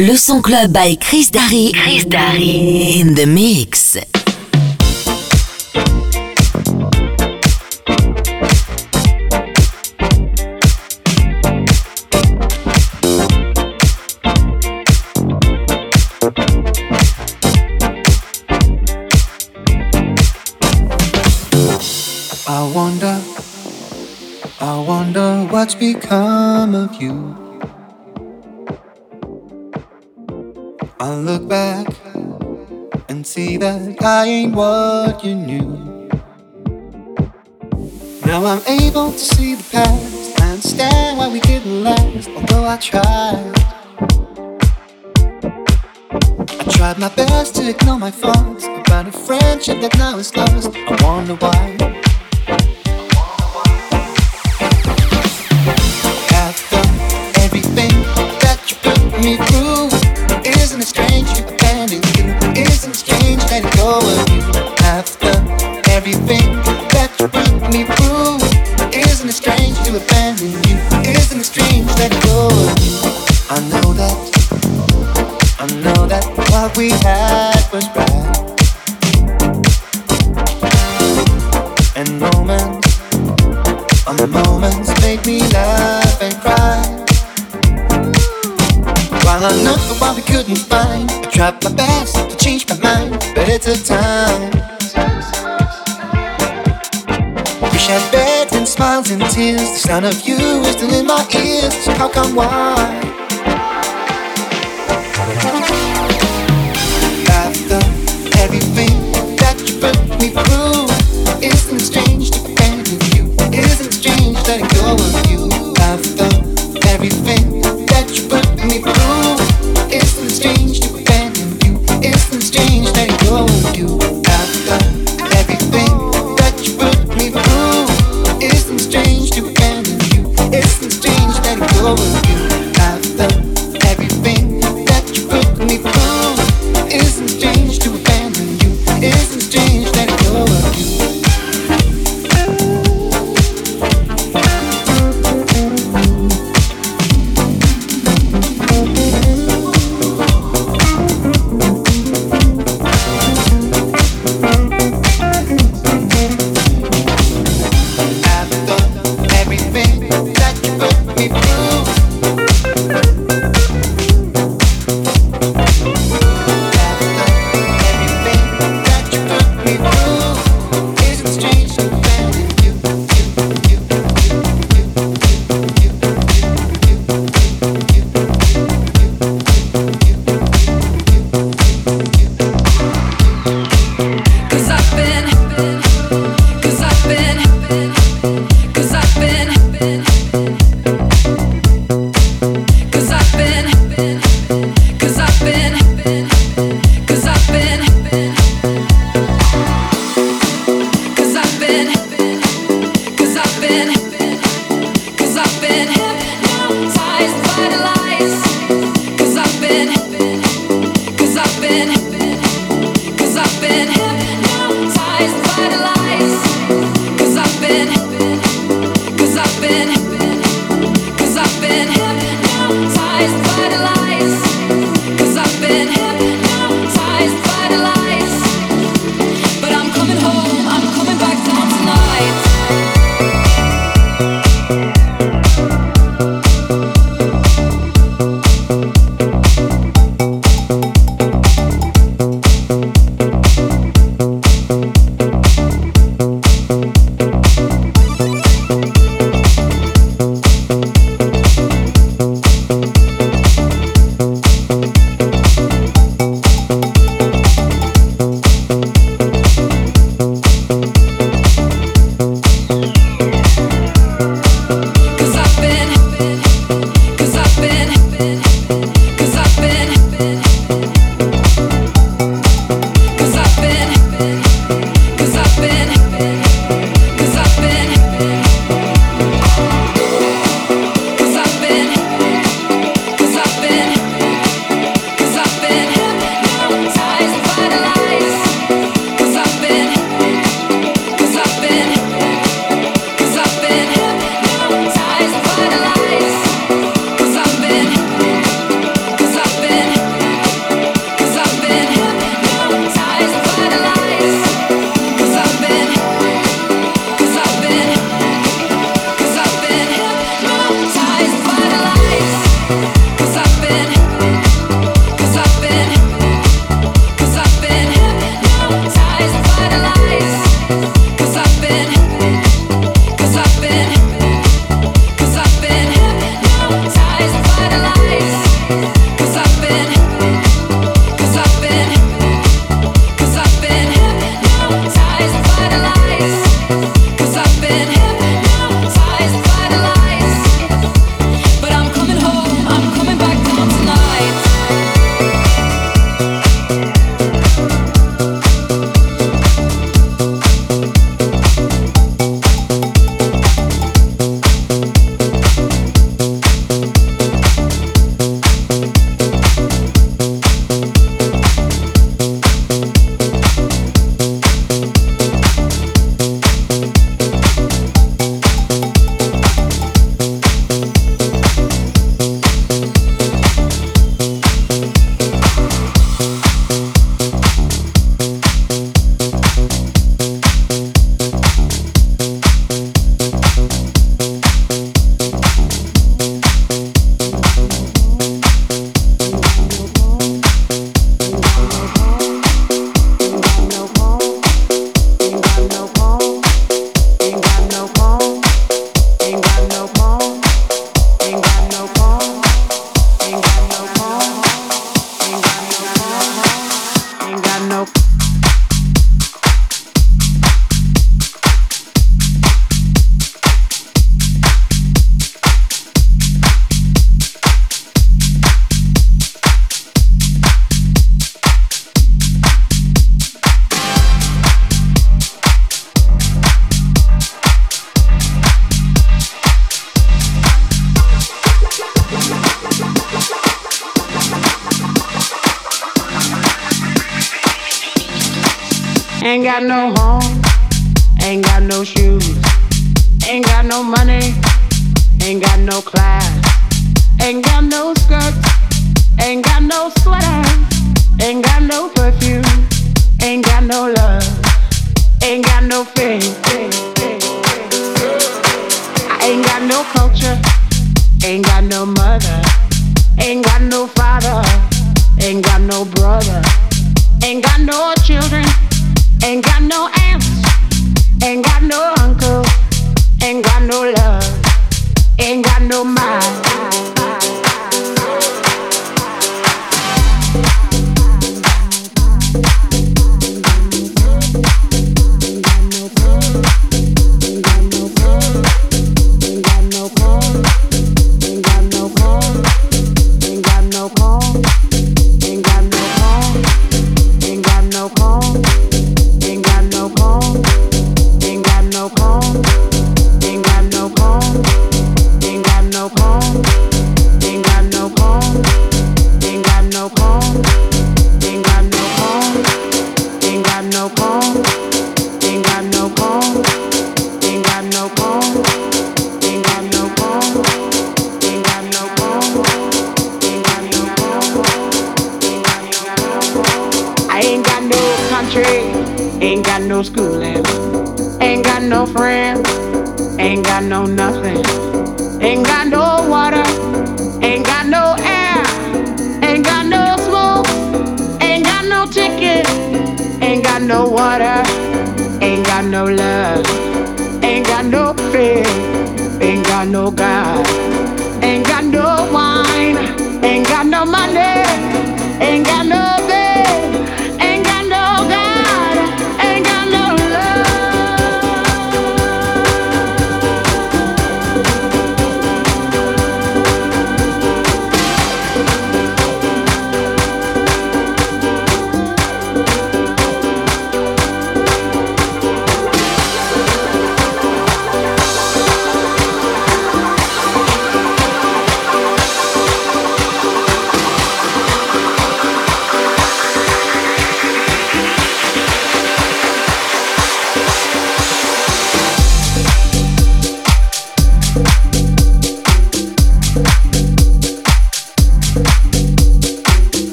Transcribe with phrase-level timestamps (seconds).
[0.00, 1.72] Le son club by Chris Darry.
[1.74, 3.98] Chris Darry in the mix.
[22.48, 23.20] I wonder,
[24.62, 27.39] I wonder what's become of you.
[31.02, 31.86] I look back
[33.08, 36.10] and see that I ain't what you knew.
[38.26, 42.76] Now I'm able to see the past, I understand why we didn't last, although I
[42.76, 43.54] tried.
[46.60, 50.76] I tried my best to ignore my faults about a friendship that now is lost.
[50.76, 51.78] I wonder why.
[56.70, 56.88] Done
[57.40, 57.90] everything
[58.44, 59.69] that you put me through.
[69.90, 70.76] To abandon you?
[71.10, 72.78] Isn't it strange letting go of?
[73.50, 74.16] I know that,
[75.58, 78.36] I know that what we had was right.
[81.96, 83.00] And moments,
[84.06, 86.82] on the moments make me laugh and cry.
[89.24, 92.78] While I look for what we couldn't find, I tried my best to change my
[92.78, 94.49] mind, but it took time.
[99.80, 101.74] Sound of you is still in my ears.
[101.84, 103.19] So how come why?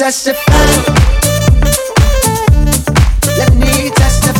[0.00, 0.32] Let
[3.54, 4.39] me testify.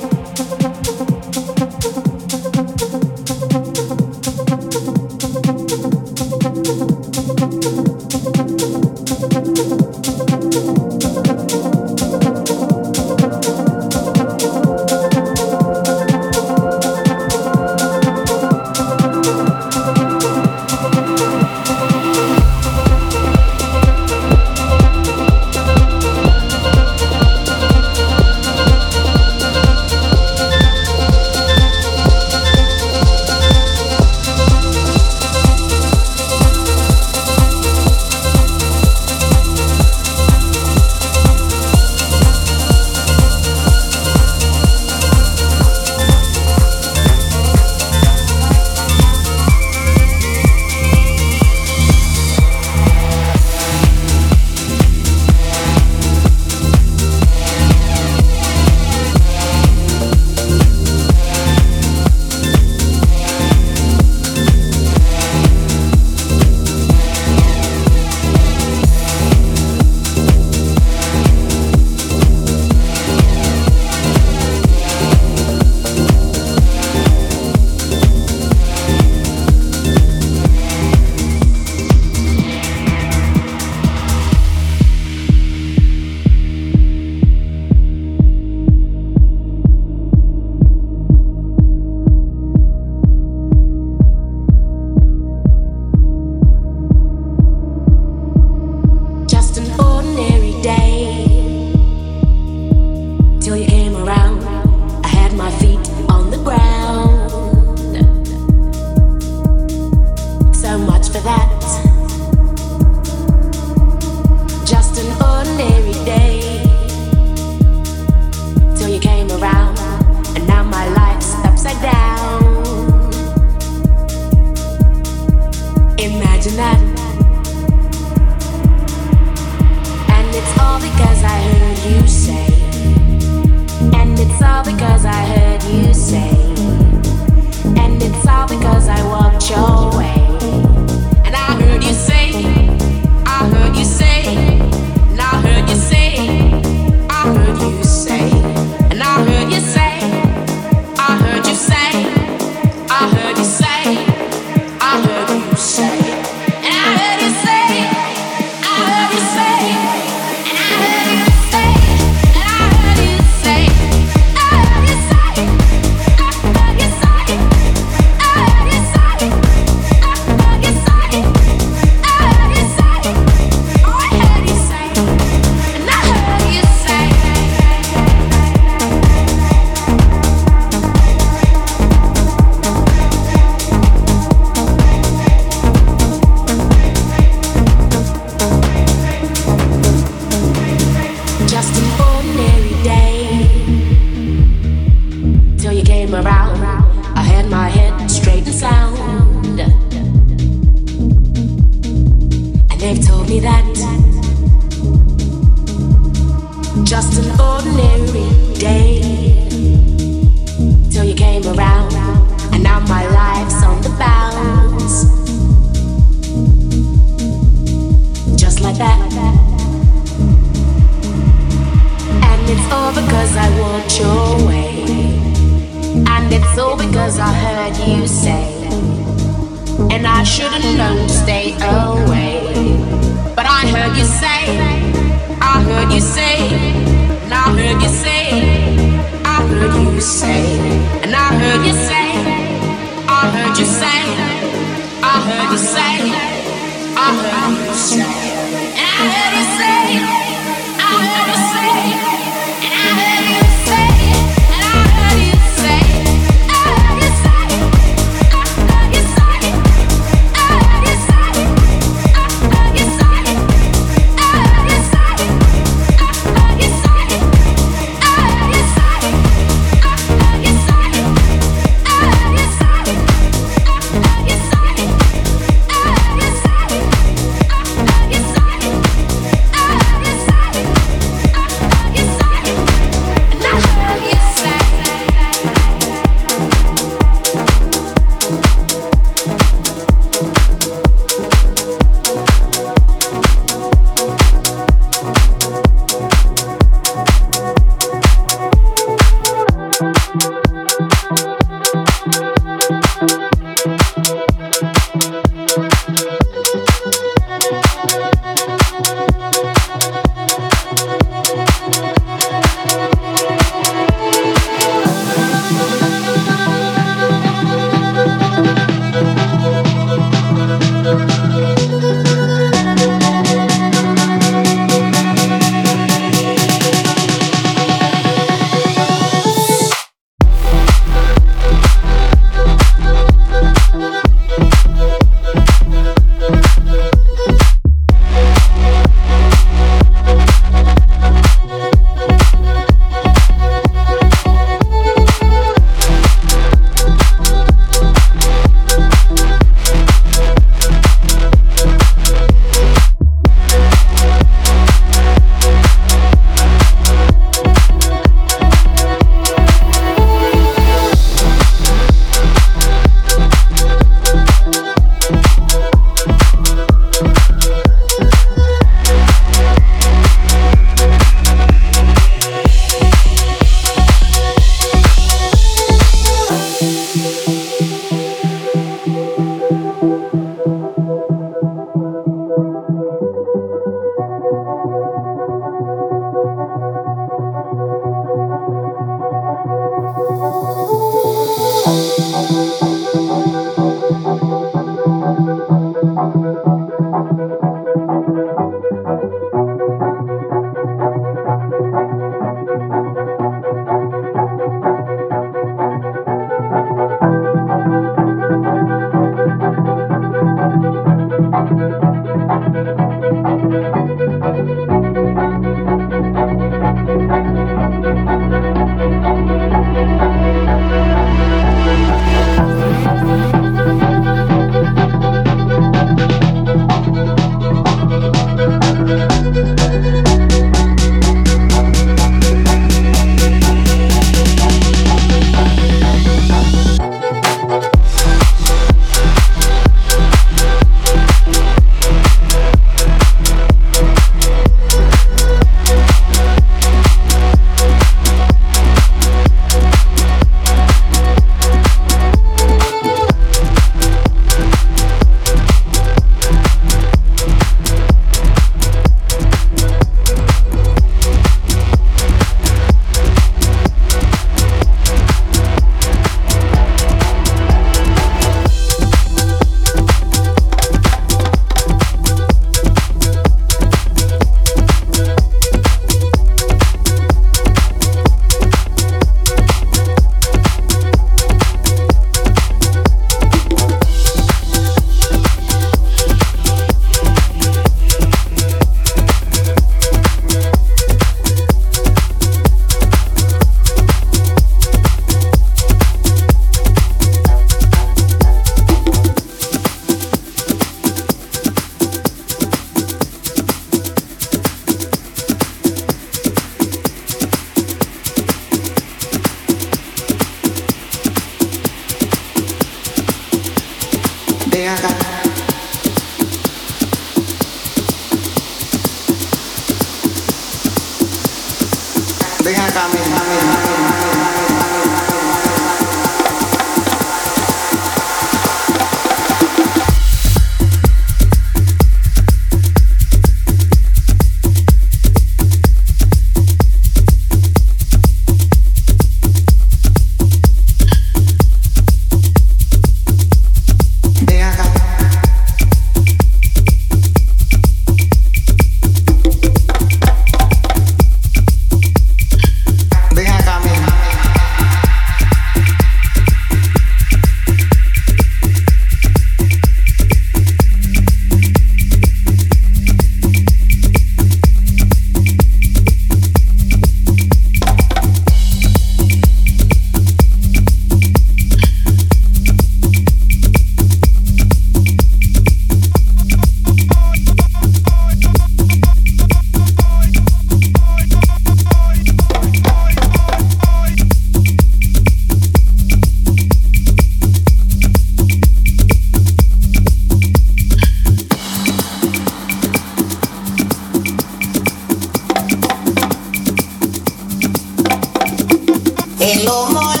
[599.33, 600.00] You ready?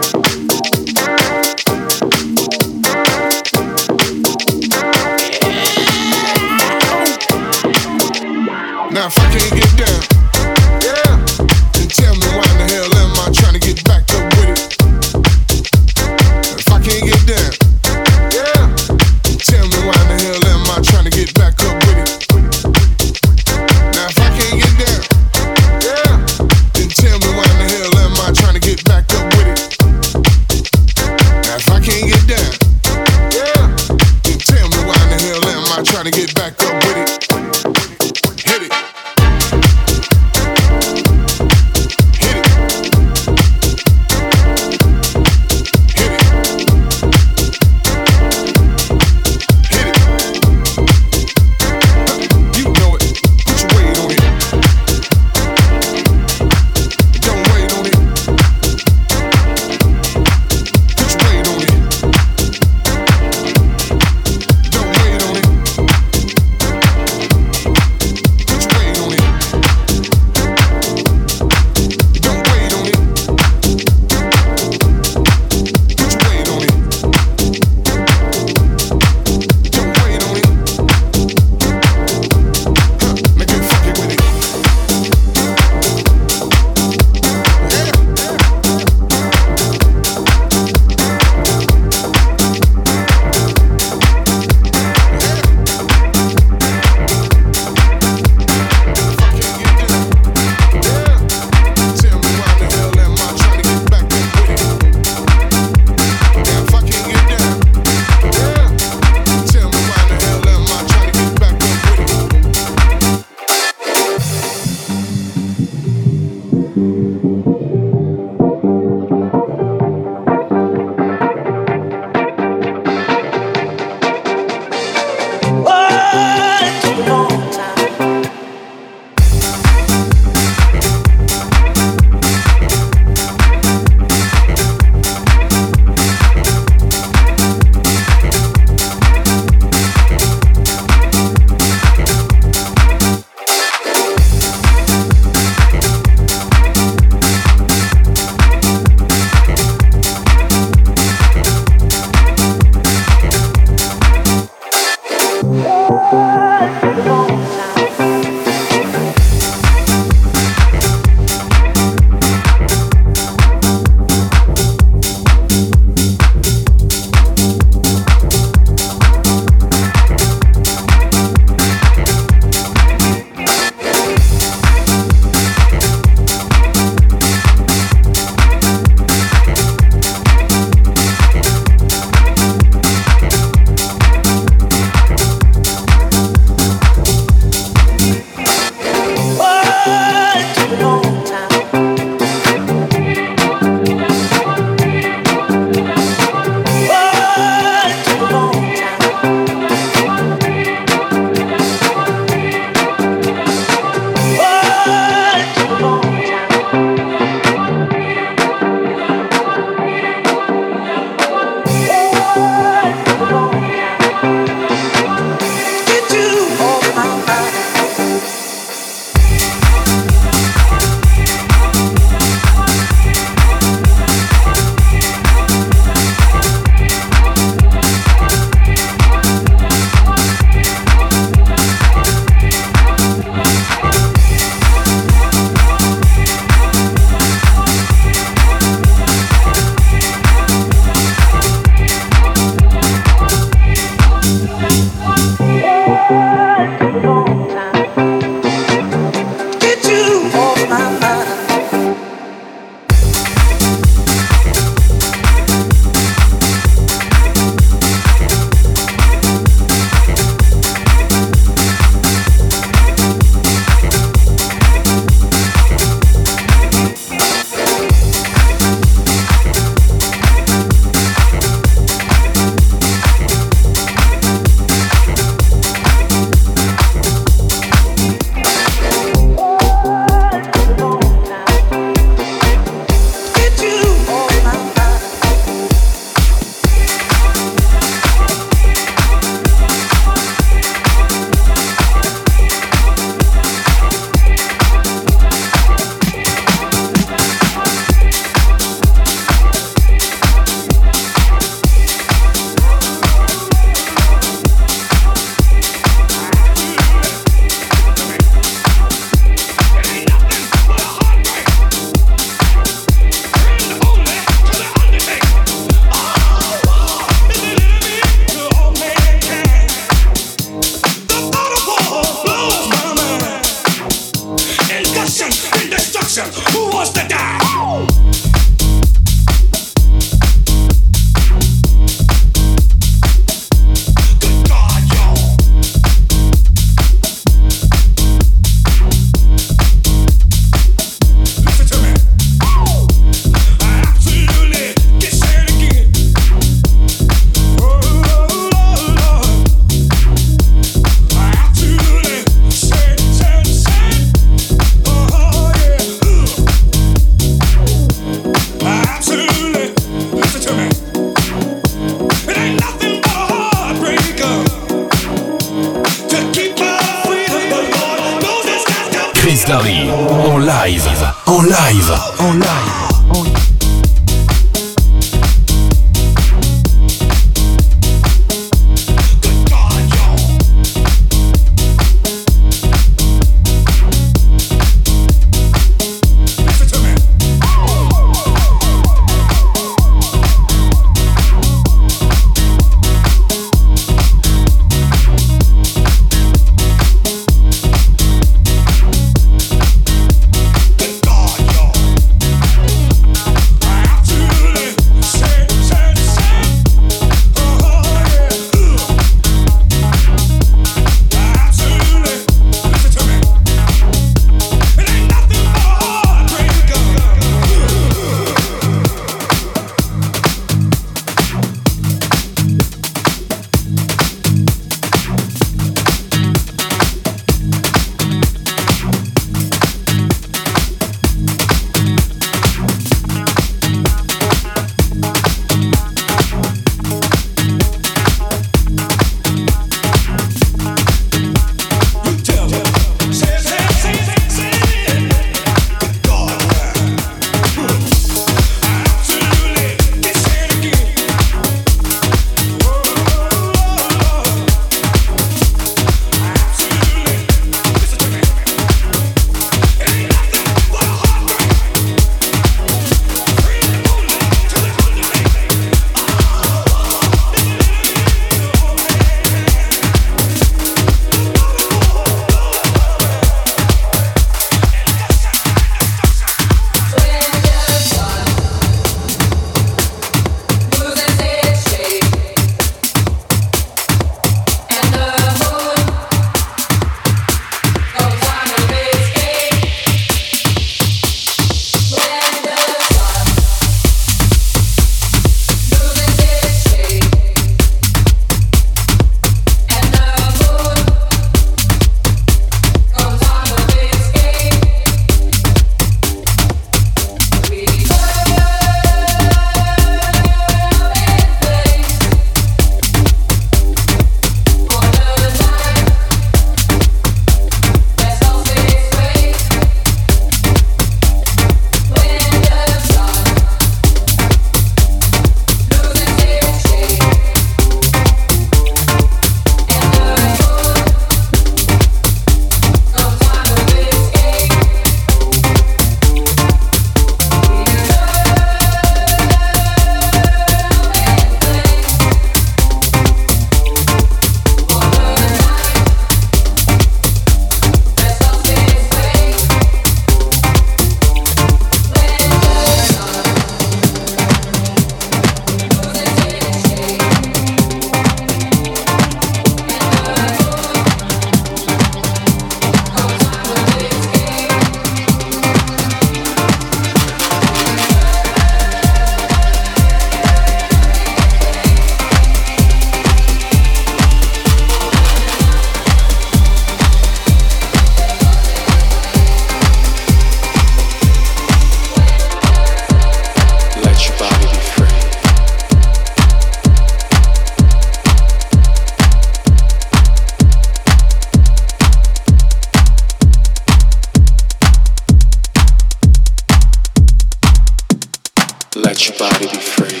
[598.76, 600.00] Let your body be free.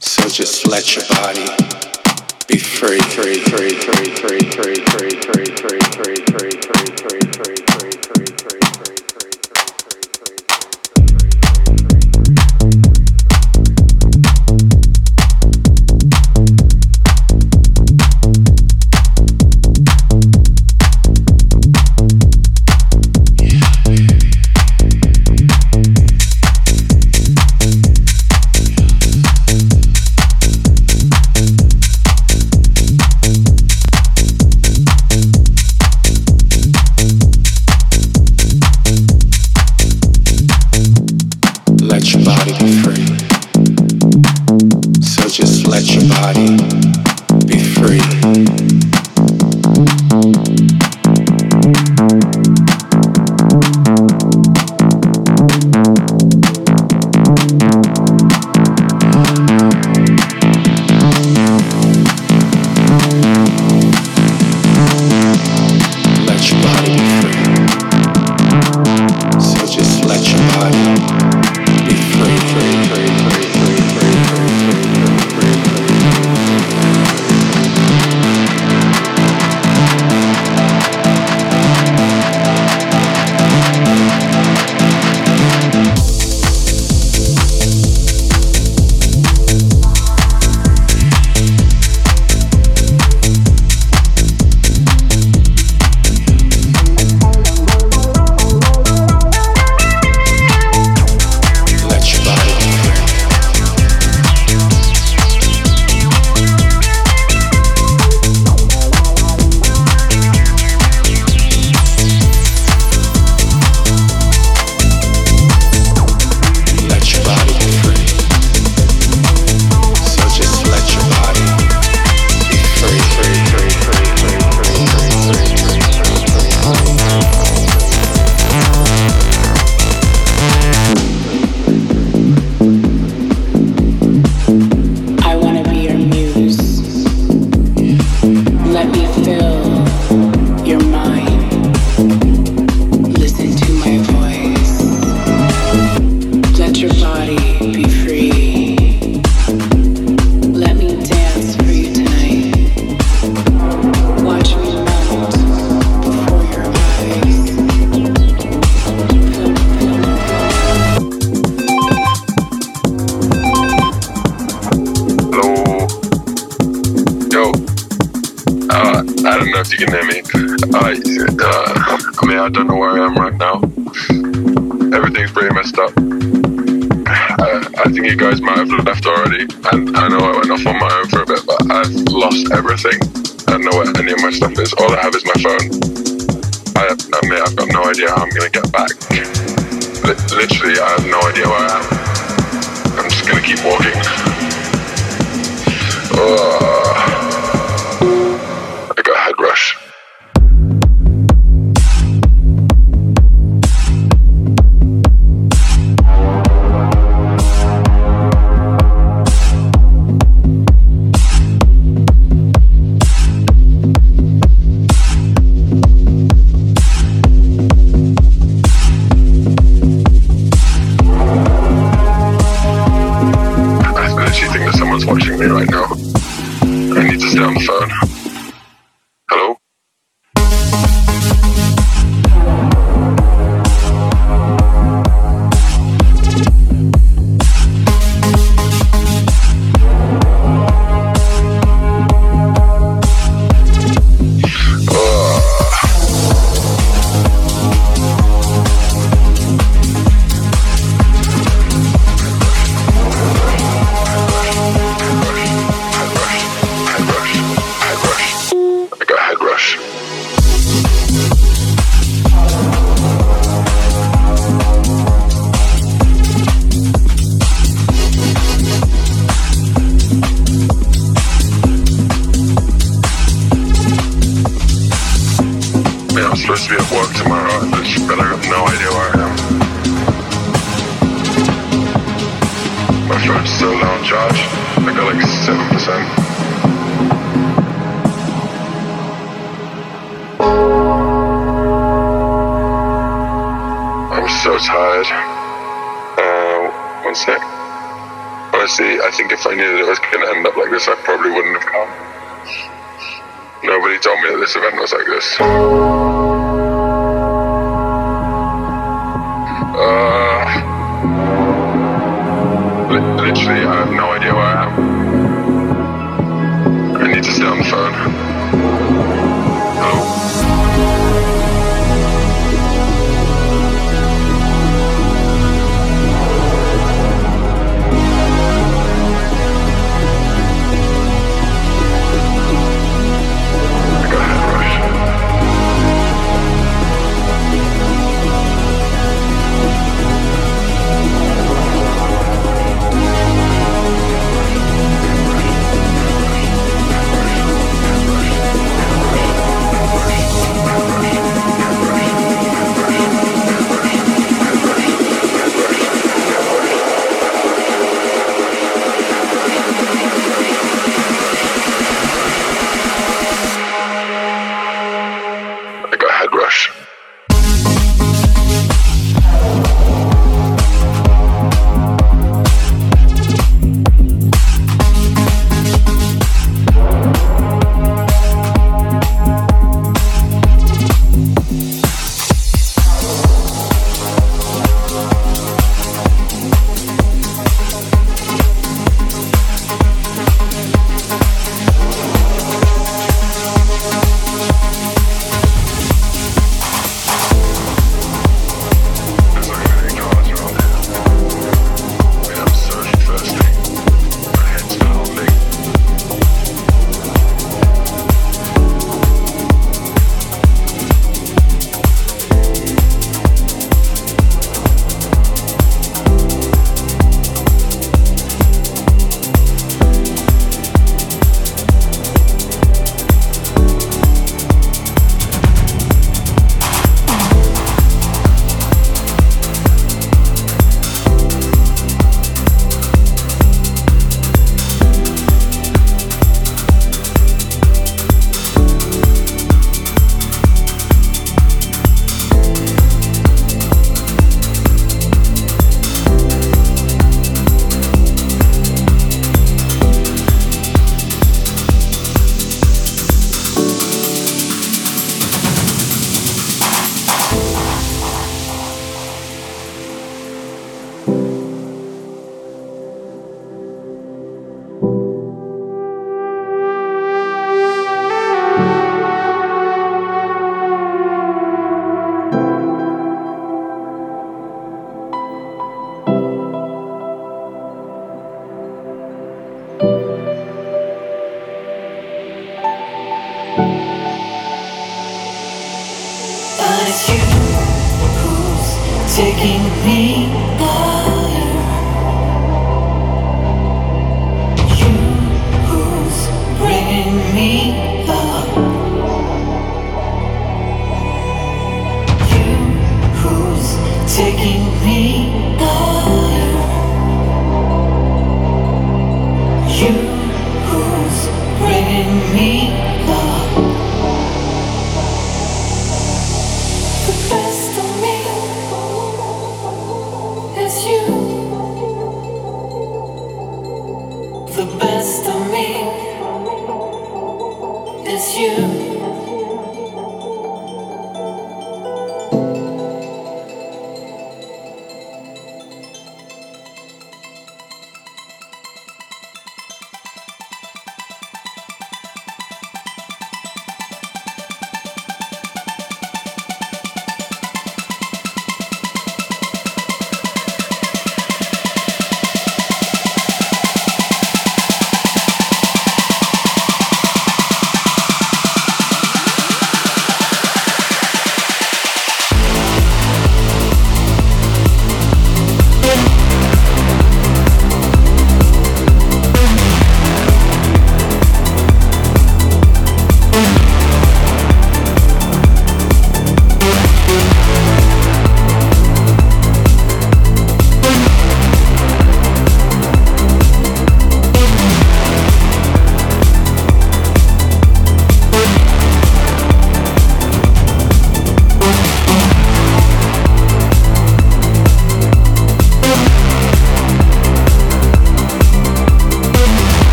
[0.00, 1.44] So just let your body
[2.48, 7.56] be free, free, free, free, free, free, free, free, free, free, free, free, free, free,
[7.66, 7.89] free.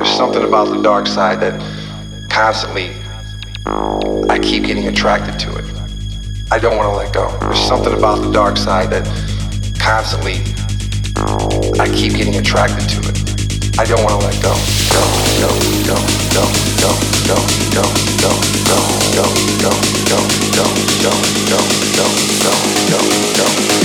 [0.00, 1.60] There's something about the dark side that
[2.30, 2.90] constantly
[4.30, 5.64] I keep getting attracted to it.
[6.50, 7.28] I don't want to let go.
[7.38, 9.04] There's something about the dark side that
[9.78, 10.40] constantly
[11.78, 13.78] I keep getting attracted to it.
[13.78, 14.56] I don't want to let go.
[14.88, 15.04] Go,
[15.36, 15.52] go,
[15.84, 16.00] go,
[16.32, 16.48] go,
[16.80, 16.96] go,
[17.28, 17.36] go,
[17.76, 19.28] go, go, go, go,
[19.60, 20.64] go, go, go,
[20.96, 21.12] go,
[21.44, 21.60] go,
[21.92, 22.08] go,
[22.88, 23.04] go,
[23.36, 23.79] go, go.